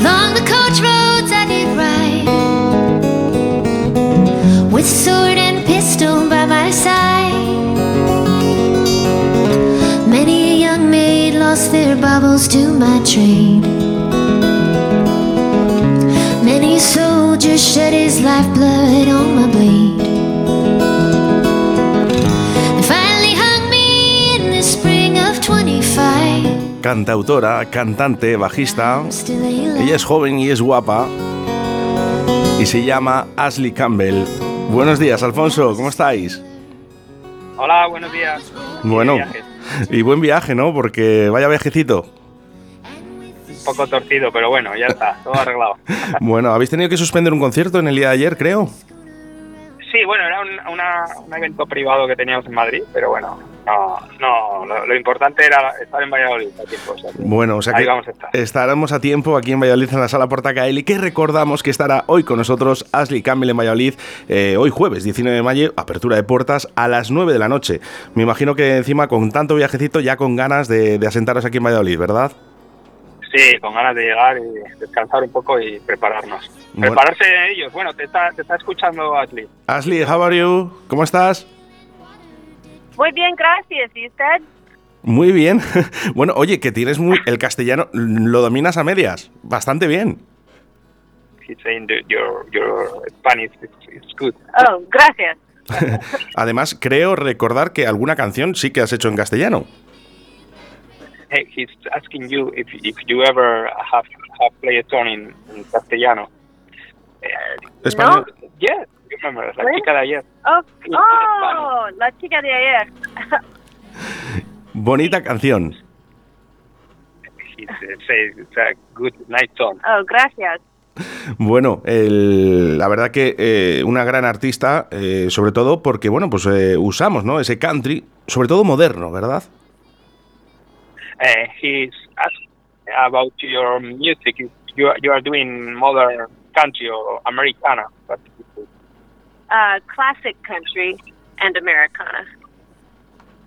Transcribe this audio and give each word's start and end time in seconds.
Along 0.00 0.34
the 0.34 0.40
coach 0.40 0.78
roads 0.88 1.30
I 1.30 1.44
did 1.46 1.68
ride 1.78 2.26
with 4.72 4.86
sword 4.86 5.38
and 5.38 5.64
pistol 5.64 6.28
by 6.28 6.46
my 6.46 6.70
side. 6.70 7.32
Many 10.08 10.36
a 10.52 10.54
young 10.66 10.90
maid 10.90 11.34
lost 11.34 11.70
their 11.70 11.94
baubles 11.94 12.48
to 12.48 12.72
my 12.72 12.98
trade. 13.04 13.62
Many 16.50 16.76
a 16.76 16.80
soldier 16.80 17.56
shed 17.56 17.92
his 17.92 18.20
lifeblood 18.20 19.08
on 19.08 19.33
Cantautora, 26.88 27.64
cantante, 27.70 28.36
bajista. 28.36 29.00
Ella 29.80 29.96
es 29.96 30.04
joven 30.04 30.38
y 30.38 30.50
es 30.50 30.60
guapa. 30.60 31.08
Y 32.60 32.66
se 32.66 32.84
llama 32.84 33.26
Ashley 33.38 33.72
Campbell. 33.72 34.24
Buenos 34.68 34.98
días, 34.98 35.22
Alfonso, 35.22 35.74
¿cómo 35.76 35.88
estáis? 35.88 36.44
Hola, 37.56 37.86
buenos 37.86 38.12
días. 38.12 38.52
Bueno, 38.82 39.16
y 39.88 40.02
buen 40.02 40.20
viaje, 40.20 40.54
¿no? 40.54 40.74
Porque 40.74 41.30
vaya 41.30 41.48
viajecito. 41.48 42.04
Un 43.48 43.64
poco 43.64 43.86
torcido, 43.86 44.30
pero 44.30 44.50
bueno, 44.50 44.76
ya 44.76 44.88
está, 44.88 45.16
todo 45.24 45.34
arreglado. 45.36 45.78
Bueno, 46.20 46.52
habéis 46.52 46.68
tenido 46.68 46.90
que 46.90 46.98
suspender 46.98 47.32
un 47.32 47.40
concierto 47.40 47.78
en 47.78 47.88
el 47.88 47.96
día 47.96 48.08
de 48.08 48.14
ayer, 48.16 48.36
creo. 48.36 48.66
Sí, 49.90 50.04
bueno, 50.04 50.22
era 50.26 50.42
un, 50.42 50.74
una- 50.74 51.06
un 51.26 51.34
evento 51.34 51.64
privado 51.64 52.06
que 52.06 52.14
teníamos 52.14 52.44
en 52.44 52.52
Madrid, 52.52 52.82
pero 52.92 53.08
bueno, 53.08 53.38
no, 53.66 53.98
no 54.20 54.66
lo, 54.66 54.86
lo 54.86 54.96
importante 54.96 55.44
era 55.44 55.72
estar 55.82 56.02
en 56.02 56.10
Valladolid 56.10 56.48
a 56.60 56.64
tiempo. 56.64 56.92
o 56.92 56.98
sea 56.98 57.12
que 57.12 57.18
Bueno, 57.22 57.56
o 57.56 57.62
sea 57.62 57.72
que 57.74 57.88
a 57.88 58.00
estar. 58.00 58.30
estaremos 58.32 58.92
a 58.92 59.00
tiempo 59.00 59.36
aquí 59.36 59.52
en 59.52 59.60
Valladolid 59.60 59.92
en 59.92 60.00
la 60.00 60.08
sala 60.08 60.28
Portacaeli, 60.28 60.82
que 60.84 60.98
recordamos 60.98 61.62
que 61.62 61.70
estará 61.70 62.04
hoy 62.06 62.24
con 62.24 62.36
nosotros 62.38 62.86
Ashley 62.92 63.22
Campbell 63.22 63.50
en 63.50 63.56
Valladolid, 63.56 63.94
eh, 64.28 64.56
hoy 64.58 64.70
jueves 64.70 65.04
19 65.04 65.36
de 65.36 65.42
mayo, 65.42 65.72
apertura 65.76 66.16
de 66.16 66.22
puertas 66.22 66.68
a 66.76 66.88
las 66.88 67.10
9 67.10 67.32
de 67.32 67.38
la 67.38 67.48
noche. 67.48 67.80
Me 68.14 68.22
imagino 68.22 68.54
que 68.54 68.76
encima 68.76 69.08
con 69.08 69.30
tanto 69.30 69.54
viajecito 69.54 70.00
ya 70.00 70.16
con 70.16 70.36
ganas 70.36 70.68
de, 70.68 70.98
de 70.98 71.06
asentaros 71.06 71.44
aquí 71.44 71.58
en 71.58 71.64
Valladolid, 71.64 71.98
¿verdad? 71.98 72.32
Sí, 73.32 73.58
con 73.60 73.74
ganas 73.74 73.96
de 73.96 74.02
llegar 74.02 74.36
y 74.38 74.78
descansar 74.78 75.22
un 75.24 75.30
poco 75.30 75.58
y 75.58 75.80
prepararnos. 75.80 76.48
Bueno. 76.74 76.92
Prepararse 76.92 77.24
ellos. 77.50 77.72
Bueno, 77.72 77.92
te 77.92 78.04
está, 78.04 78.30
te 78.30 78.42
está 78.42 78.54
escuchando 78.56 79.16
Ashley. 79.16 79.48
Ashley, 79.66 80.02
how 80.04 80.22
are 80.22 80.36
you? 80.38 80.70
¿Cómo 80.86 81.02
estás? 81.02 81.44
Muy 82.96 83.12
bien, 83.12 83.34
gracias. 83.36 83.90
¿Y 83.94 84.06
usted? 84.08 84.42
Muy 85.02 85.32
bien. 85.32 85.60
Bueno, 86.14 86.34
oye, 86.36 86.60
que 86.60 86.72
tienes 86.72 86.98
muy 86.98 87.18
el 87.26 87.38
castellano 87.38 87.88
lo 87.92 88.40
dominas 88.40 88.76
a 88.76 88.84
medias, 88.84 89.30
bastante 89.42 89.86
bien. 89.86 90.18
He's 91.46 91.58
saying 91.62 91.86
that 91.88 92.08
your, 92.08 92.46
your 92.52 93.02
Spanish 93.18 93.52
is, 93.62 94.02
good. 94.16 94.34
Oh, 94.66 94.82
gracias. 94.88 95.36
Además, 96.36 96.76
creo 96.80 97.16
recordar 97.16 97.72
que 97.72 97.86
alguna 97.86 98.16
canción 98.16 98.54
sí 98.54 98.70
que 98.70 98.80
has 98.80 98.92
hecho 98.92 99.08
en 99.08 99.16
castellano. 99.16 99.64
Hey, 101.30 101.46
he's 101.54 101.70
asking 101.92 102.28
you 102.28 102.52
if, 102.54 102.68
if 102.82 102.96
you 103.06 103.22
ever 103.22 103.68
have, 103.92 104.06
have 104.40 104.52
played 104.60 104.84
a 104.84 104.88
song 104.88 105.08
in, 105.08 105.34
in 105.54 105.64
castellano. 105.64 106.30
Eh, 107.20 107.28
Español. 107.82 108.24
La 109.32 109.52
Really? 109.52 109.80
chica 109.80 109.92
de 109.92 109.98
ayer. 109.98 110.24
Oh, 110.46 110.60
oh, 110.96 111.90
la 111.96 112.12
chica 112.18 112.40
de 112.42 112.52
ayer. 112.52 112.88
Bonita 114.72 115.22
canción. 115.22 115.74
It's 117.56 118.56
a 118.58 118.74
good 118.94 119.14
night 119.28 119.50
song. 119.56 119.78
Oh, 119.86 120.04
gracias. 120.04 120.60
Bueno, 121.38 121.82
el- 121.86 122.78
la 122.78 122.88
verdad 122.88 123.10
que 123.10 123.34
eh, 123.38 123.82
una 123.84 124.04
gran 124.04 124.24
artista, 124.24 124.88
eh, 124.90 125.26
sobre 125.30 125.52
todo 125.52 125.82
porque, 125.82 126.08
bueno, 126.08 126.28
pues 126.30 126.46
eh, 126.46 126.76
usamos, 126.76 127.24
¿no? 127.24 127.40
Ese 127.40 127.58
country, 127.58 128.04
sobre 128.26 128.48
todo 128.48 128.64
moderno, 128.64 129.10
¿verdad? 129.10 129.42
Uh, 131.20 131.48
he's 131.62 131.92
asked 132.16 132.48
about 132.96 133.32
your 133.38 133.80
music. 133.80 134.36
You 134.76 134.88
are, 134.88 134.98
you 135.02 135.12
are 135.12 135.22
doing 135.22 135.72
modern 135.74 136.26
country 136.54 136.88
or 136.90 137.20
Americana. 137.24 137.84
But 138.08 138.18
Uh, 139.50 139.78
classic 139.94 140.36
country 140.42 140.96
and 141.38 141.56
Americana. 141.56 142.24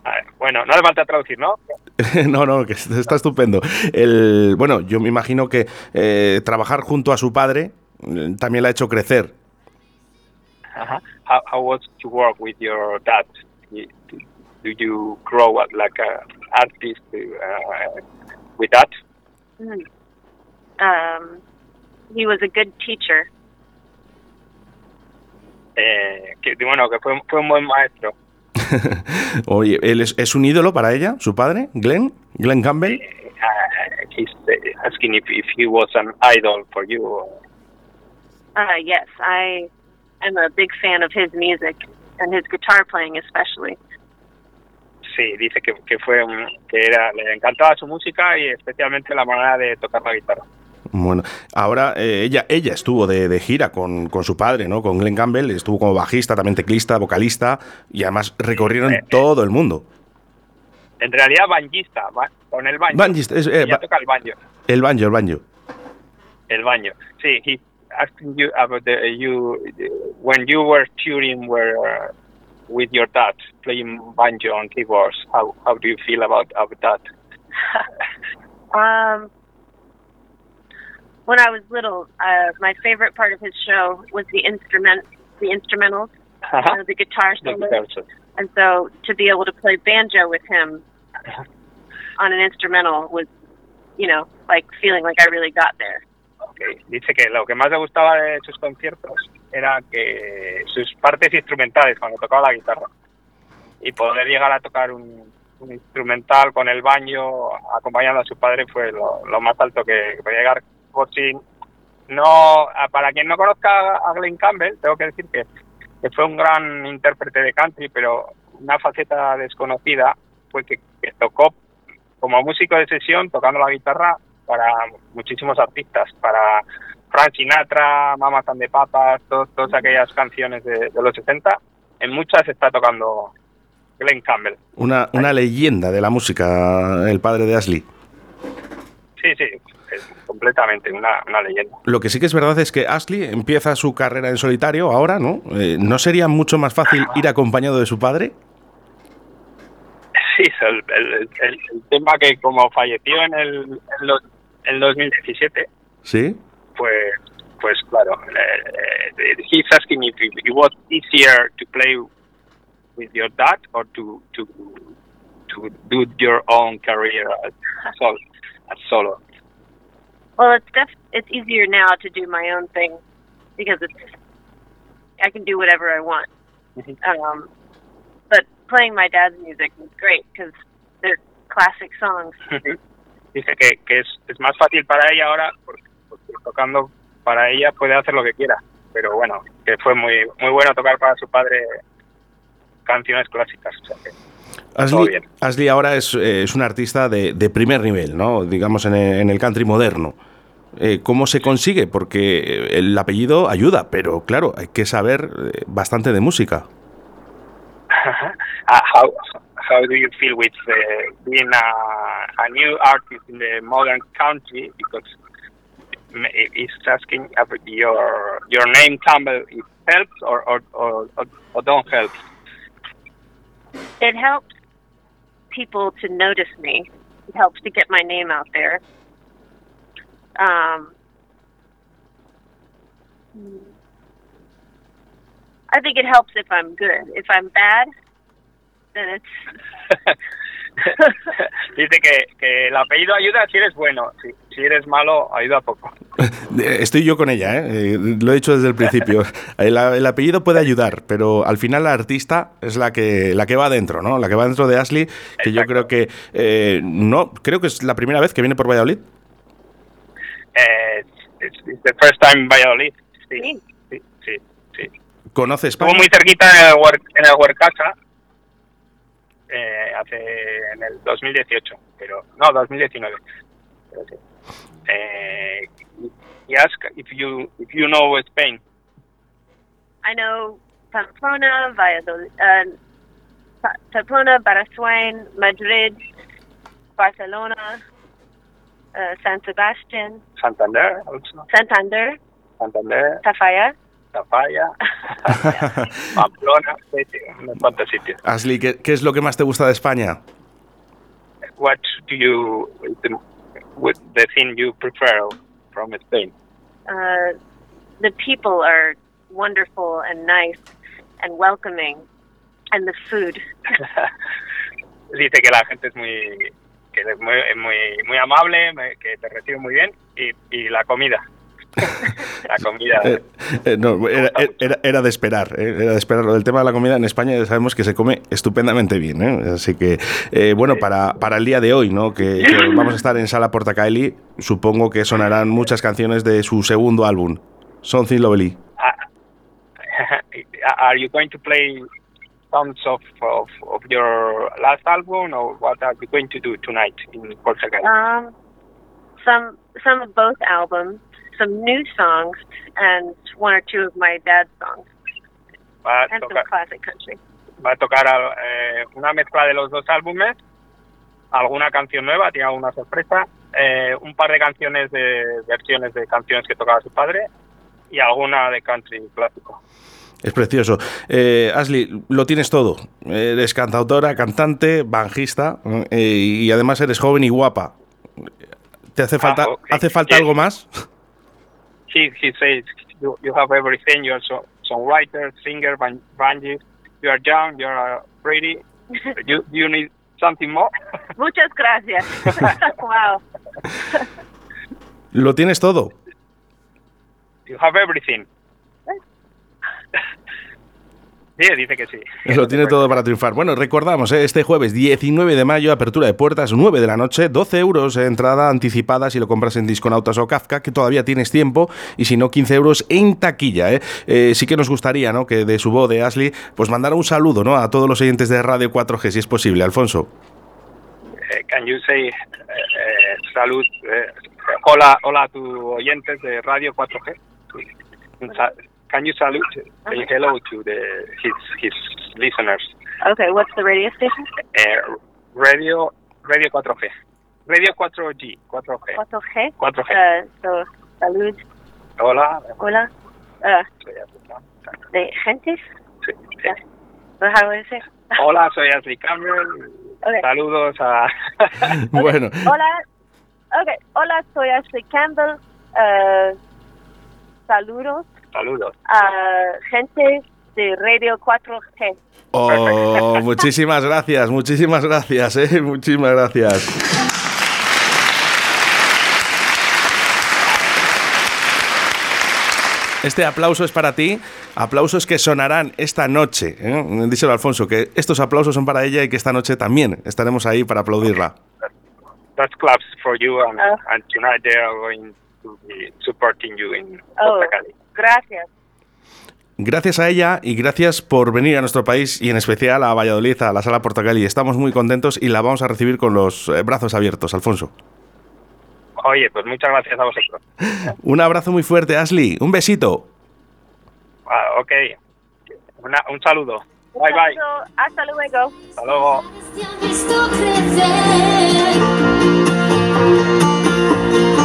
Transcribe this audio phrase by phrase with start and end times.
[0.06, 1.56] uh, bueno, no hace falta traducir, ¿no?
[2.28, 3.60] no, no, que está estupendo.
[3.94, 7.72] El, bueno, yo me imagino que eh, trabajar junto a su padre
[8.04, 9.34] eh, también la ha hecho crecer.
[10.76, 11.00] Uh-huh.
[11.26, 13.26] How, how was to work with your dad?
[13.72, 13.88] Y-
[14.64, 16.20] Do you grow up like an
[16.52, 18.02] artist uh,
[18.58, 18.90] with that?
[19.62, 19.86] Mm.
[20.80, 21.38] Um,
[22.14, 23.30] he was a good teacher.
[25.80, 28.12] Eh, que, bueno, que fue, fue un buen maestro.
[29.48, 32.12] Oye, ¿él es, es un ídolo para ella, su padre, Glenn?
[32.34, 33.00] Glenn Campbell.
[33.00, 37.06] Uh, he's uh, asking if, if he was an idol for you.
[38.56, 39.70] Uh, yes, I
[40.24, 41.76] am a big fan of his music
[42.20, 43.78] and his guitar playing especially.
[45.16, 49.26] Sí, dice que, que fue un- que era le encantaba su música y especialmente la
[49.26, 50.44] manera de tocar la guitarra.
[50.92, 54.82] Bueno, ahora eh, ella, ella estuvo de, de gira con, con su padre, ¿no?
[54.82, 57.60] Con Glenn Campbell, estuvo como bajista, también teclista, vocalista,
[57.92, 59.84] y además recorrieron Eh, todo el mundo.
[61.00, 62.98] En realidad banjista, ba- con el banjo.
[62.98, 64.30] Banjista, es- eh, Ella ba- toca el banjo,
[64.68, 65.40] El banjo, el banjo.
[66.50, 66.90] el banjo.
[67.22, 67.60] Sí, he
[68.00, 69.58] asking you about the, you
[70.22, 72.12] when you were touring were uh,
[72.70, 73.34] with your dad
[73.64, 75.18] playing banjo on keyboards.
[75.34, 77.02] How how do you feel about about that?
[78.74, 79.30] Um,
[81.28, 85.06] when I was little, uh, my favorite part of his show was the instrument,
[85.44, 86.10] the instrumentals,
[86.54, 87.68] you know, the guitar The solo.
[87.68, 88.08] guitar solo.
[88.38, 90.82] And so to be able to play banjo with him
[92.20, 93.28] on an instrumental was,
[93.98, 96.00] you know, like feeling like I really got there.
[96.52, 96.80] Okay.
[96.90, 99.18] Dice que lo que más le gustaba de sus conciertos
[99.52, 102.88] era que sus partes instrumentales cuando tocaba la guitarra.
[103.82, 108.66] y poder llegar a tocar un, un instrumental con el baño acompañando a su padre
[108.72, 110.64] fue lo, lo más alto que, que podía llegar.
[110.98, 111.32] Por si
[112.08, 112.24] no,
[112.92, 115.44] para quien no conozca a Glenn Campbell, tengo que decir que,
[116.02, 118.30] que fue un gran intérprete de country, pero
[118.60, 120.18] una faceta desconocida
[120.50, 121.54] fue que, que tocó
[122.20, 124.18] como músico de sesión, tocando la guitarra
[124.48, 124.66] para
[125.14, 126.62] muchísimos artistas, para
[127.12, 131.60] Frank Sinatra, Mamas and the Papas, todos- todas aquellas canciones de, de los 60,
[132.00, 133.34] en muchas está tocando
[134.00, 134.56] Glenn Campbell.
[134.78, 137.84] Una, una leyenda de la música, el padre de Ashley.
[139.22, 139.46] Sí, sí,
[139.92, 141.78] es completamente una, una leyenda.
[141.86, 145.20] Lo que sí que es verdad es que Ashley empieza su carrera en solitario ahora,
[145.20, 145.42] ¿no?
[145.52, 148.32] Eh, ¿No sería mucho más fácil ir acompañado de su padre?
[150.38, 153.56] Sí, el, el- el- el tema que como falleció en el,
[154.02, 154.10] en
[154.66, 155.66] en 2017,
[156.04, 156.36] Sí.
[156.76, 156.94] pues
[157.60, 161.98] pues claro, eh, eh, he's asking if it, it was easier to play
[162.96, 164.46] with your dad or to to
[165.48, 167.54] to do your own career as
[168.90, 169.20] solo.
[170.38, 172.94] Well, it's def- it's easier now to do my own thing
[173.58, 173.94] because it's
[175.24, 176.28] I can do whatever I want.
[176.78, 177.50] Um,
[178.30, 180.54] but playing my dad's music is great because
[181.02, 181.18] they're
[181.50, 182.36] classic songs.
[183.34, 186.90] Dice que, que es, es más fácil para ella ahora porque, porque tocando
[187.24, 188.58] para ella puede hacer lo que quiera.
[188.94, 191.64] Pero bueno, que fue muy muy bueno tocar para su padre
[192.84, 193.74] canciones clásicas.
[193.82, 194.12] o sea que-
[194.76, 195.20] Ashley.
[195.42, 198.46] Ashley ahora es, eh, es un artista de, de primer nivel, ¿no?
[198.46, 200.14] Digamos en el, en el country moderno.
[200.80, 201.88] Eh, ¿Cómo se consigue?
[201.88, 206.66] Porque eh, el apellido ayuda, pero claro, hay que saber eh, bastante de música.
[207.90, 209.14] uh, how
[209.70, 210.74] how do you feel with uh,
[211.26, 214.72] being a, a new artist in the modern country?
[214.78, 215.08] Because
[216.14, 217.30] it's asking
[217.66, 222.12] your your name Campbell it helps or or, or, or, or don't help.
[224.02, 224.54] It helps
[225.50, 226.90] people to notice me.
[227.28, 228.80] It helps to get my name out there.
[230.40, 230.94] Um,
[235.70, 237.12] I think it helps if I'm good.
[237.16, 237.88] If I'm bad,
[238.94, 239.26] then it's
[241.76, 245.92] Dice que, que el apellido ayuda si eres bueno, si, si eres malo ayuda poco.
[246.58, 247.94] Estoy yo con ella, ¿eh?
[247.94, 249.24] Eh, lo he dicho desde el principio.
[249.58, 253.56] El, el apellido puede ayudar, pero al final la artista es la que, la que
[253.56, 254.20] va dentro, ¿no?
[254.20, 255.08] La que va dentro de Ashley,
[255.44, 255.74] que yo Exacto.
[255.74, 259.00] creo que eh, no, creo que es la primera vez que viene por Valladolid.
[260.58, 261.04] Eh,
[261.42, 262.94] it's, it's the first time in Valladolid.
[263.30, 263.62] Sí, Sí.
[263.90, 264.38] sí, sí.
[264.76, 264.92] sí.
[265.34, 265.98] Conoce Estuvo España.
[266.00, 266.76] muy cerquita en el,
[267.16, 267.94] en el Huercasa
[269.50, 270.18] eh, hace
[270.74, 273.16] en el 2018, pero no 2019.
[273.92, 274.16] Pero sí.
[274.90, 275.62] Eh,
[276.48, 278.60] he asked if you if you know Spain.
[280.04, 280.58] I know
[280.92, 282.72] Pamplona, Valladolid, uh,
[283.62, 285.94] Pa- Pamplona, Barasuén, Madrid,
[286.96, 287.80] Barcelona,
[288.98, 291.46] uh, San Sebastian, Santander, also.
[291.56, 292.18] Santander,
[292.58, 293.74] Santander, Tafalla.
[294.12, 294.72] Tafalla,
[296.16, 298.20] Pamplona, sí, sí, unos cuantos sitios.
[298.24, 300.22] Ashley, ¿qué, qué es lo que más te gusta de España?
[301.58, 302.70] What do you
[303.04, 303.10] the,
[303.76, 305.28] what the thing you prefer
[305.72, 306.32] from Spain?
[306.88, 307.38] Uh,
[308.02, 308.96] the people are
[309.30, 310.60] wonderful and nice
[311.22, 311.98] and welcoming,
[312.72, 313.40] and the food.
[315.14, 316.52] dice que la gente es muy
[317.04, 317.76] que es muy muy,
[318.08, 321.22] muy amable me- que te recibe muy bien y, y la comida
[322.50, 323.22] la comida Eh,
[323.66, 326.26] eh, no, era, era- era de esperar, eh, era de esperar.
[326.26, 329.22] Lo del tema de la comida en España ya sabemos que se come estupendamente bien.
[329.22, 329.52] ¿eh?
[329.54, 330.00] Así que,
[330.32, 332.16] eh, bueno, para, para el día de hoy, ¿no?
[332.16, 336.64] que, que vamos a estar en Sala Portacaeli, supongo que sonarán muchas canciones de su
[336.64, 337.38] segundo álbum,
[337.82, 338.58] Something Lovely.
[340.78, 341.82] are you going to play
[342.52, 346.96] songs of, of of your last album or what are you going to do tonight
[347.14, 348.34] in Portugal Um,
[349.26, 351.00] some some of both albums,
[351.38, 352.38] some new songs,
[352.78, 354.88] and one or two of my dad's songs,
[355.84, 357.18] va a and some tocar classic country.
[357.64, 360.38] va a tocar eh, una mezcla de los dos álbumes
[361.32, 363.28] alguna canción nueva tiene alguna sorpresa
[363.58, 367.28] eh, un par de canciones de versiones de canciones que tocaba su padre
[367.90, 369.62] y alguna de country clásico
[370.24, 370.78] Es precioso.
[371.10, 372.76] Eh, Ashley, lo tienes todo.
[373.06, 375.60] Eres cantautora, cantante, banjista
[375.92, 377.76] eh, y además eres joven y guapa.
[378.96, 379.68] ¿Te hace falta, Ah, ok.
[379.70, 380.22] ¿hace falta Yes.
[380.22, 380.68] algo más?
[381.94, 382.66] he he says
[383.00, 384.04] you, you have everything.
[384.04, 386.64] You're so songwriter, singer, ban- banjist.
[387.04, 387.60] You are young.
[387.60, 388.58] You are pretty.
[389.28, 390.70] you you need something more.
[391.18, 392.04] Muchas gracias.
[392.82, 393.22] wow.
[395.12, 395.92] Lo tienes todo.
[397.46, 398.26] you have everything.
[401.40, 402.00] Sí, dice que sí.
[402.34, 403.34] Lo tiene todo para triunfar.
[403.34, 404.24] Bueno, recordamos, ¿eh?
[404.24, 408.50] este jueves 19 de mayo, apertura de puertas, 9 de la noche, 12 euros entrada
[408.50, 412.32] anticipada si lo compras en Disconautas o Kafka, que todavía tienes tiempo, y si no,
[412.32, 413.72] 15 euros en taquilla.
[413.72, 413.82] ¿eh?
[414.08, 415.28] Eh, sí que nos gustaría ¿no?
[415.28, 417.56] que de su voz, de Ashley, pues mandara un saludo ¿no?
[417.56, 419.64] a todos los oyentes de Radio 4G, si es posible.
[419.64, 420.10] Alfonso.
[421.48, 422.10] can you say
[423.34, 423.64] salud,
[424.64, 427.16] hola, hola a tus oyentes de Radio 4G?
[428.90, 430.80] Can you salute, say hello to the
[431.22, 431.74] his his
[432.16, 432.64] listeners?
[433.06, 434.26] Okay, what's the radio station?
[434.58, 434.96] Uh,
[435.34, 435.92] radio
[436.28, 436.90] Radio 4G.
[437.48, 438.96] Radio 4G, 4G.
[439.00, 439.54] 4G.
[439.56, 439.80] 4G.
[439.80, 440.64] Uh, so,
[441.00, 441.36] salud.
[442.00, 442.42] Hola.
[442.60, 442.90] Hola.
[443.42, 443.64] Uh,
[444.92, 445.60] ¿De gentes?
[446.06, 446.12] Sí.
[446.44, 446.54] Yeah.
[447.22, 447.84] Well, how is it?
[448.20, 449.72] Hola, soy Ashley Cameron.
[450.04, 450.22] Okay.
[450.22, 451.08] Saludos a.
[451.92, 452.30] bueno.
[452.46, 452.84] Hola.
[453.62, 453.78] Okay.
[453.96, 455.40] Hola, soy Ashley Campbell.
[455.78, 456.36] Uh,
[457.48, 458.76] saludos Saludos.
[458.86, 459.02] a
[459.70, 460.22] gente
[460.56, 461.96] de Radio 4G.
[462.32, 465.62] Oh, muchísimas gracias, muchísimas gracias, ¿eh?
[465.62, 466.68] muchísimas gracias.
[473.04, 474.20] Este aplauso es para ti,
[474.56, 476.56] aplausos que sonarán esta noche.
[476.60, 476.84] ¿eh?
[477.08, 480.64] Díselo Alfonso, que estos aplausos son para ella y que esta noche también estaremos ahí
[480.64, 481.36] para aplaudirla.
[482.36, 483.78] That's claps for you, and, Oh.
[483.92, 487.74] and tonight they are going to be supporting you in Oh, Porta Cali.
[487.98, 488.48] Gracias.
[489.60, 493.42] Gracias a ella y gracias por venir a nuestro país y en especial a Valladolid,
[493.42, 494.24] a la Sala Portacali.
[494.24, 497.72] Estamos muy contentos y la vamos a recibir con los eh, brazos abiertos, Alfonso.
[499.04, 500.42] Oye, pues muchas gracias a vosotros.
[501.04, 502.38] Un abrazo muy fuerte, Ashley.
[502.40, 503.08] Un besito.
[504.28, 504.72] Ah, ok.
[505.80, 506.60] Una- un saludo.
[506.94, 507.30] Bye bye.
[507.30, 508.52] Beso, Hasta luego.
[508.70, 509.24] Hasta luego.
[509.56, 510.84] Te
[514.34, 514.37] han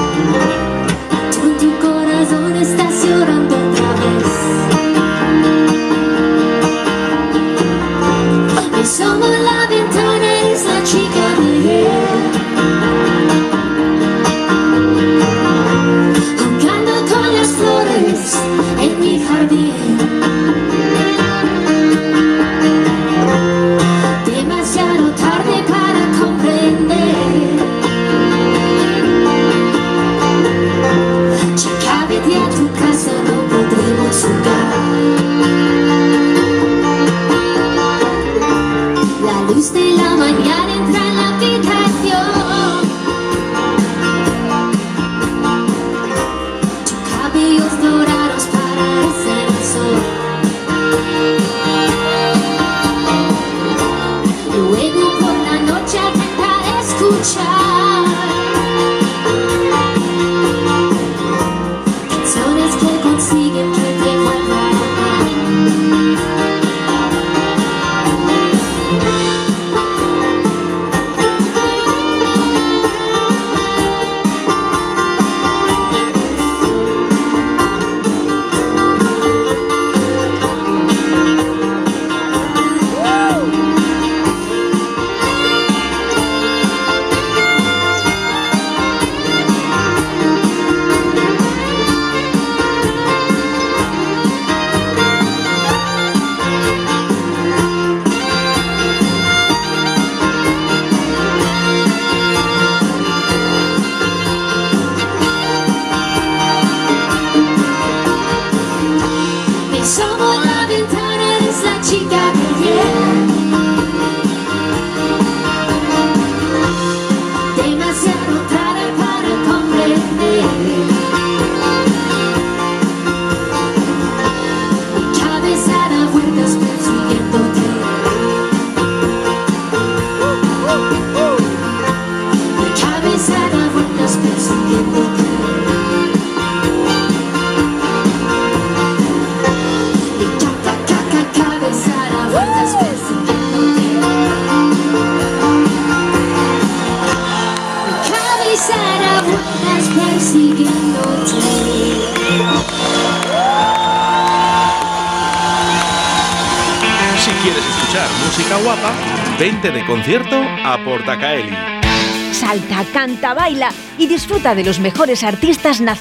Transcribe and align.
a 57.15 57.72
música 158.33 158.57
guapa, 158.57 158.91
vente 159.39 159.71
de 159.71 159.85
concierto 159.85 160.35
a 160.65 160.83
Portacaeli. 160.83 161.55
Salta, 162.33 162.83
canta, 162.91 163.35
baila 163.35 163.69
y 163.99 164.07
disfruta 164.07 164.55
de 164.55 164.65
los 164.65 164.81
mejores 164.81 165.23
artistas 165.23 165.83
nacionales. 165.83 166.01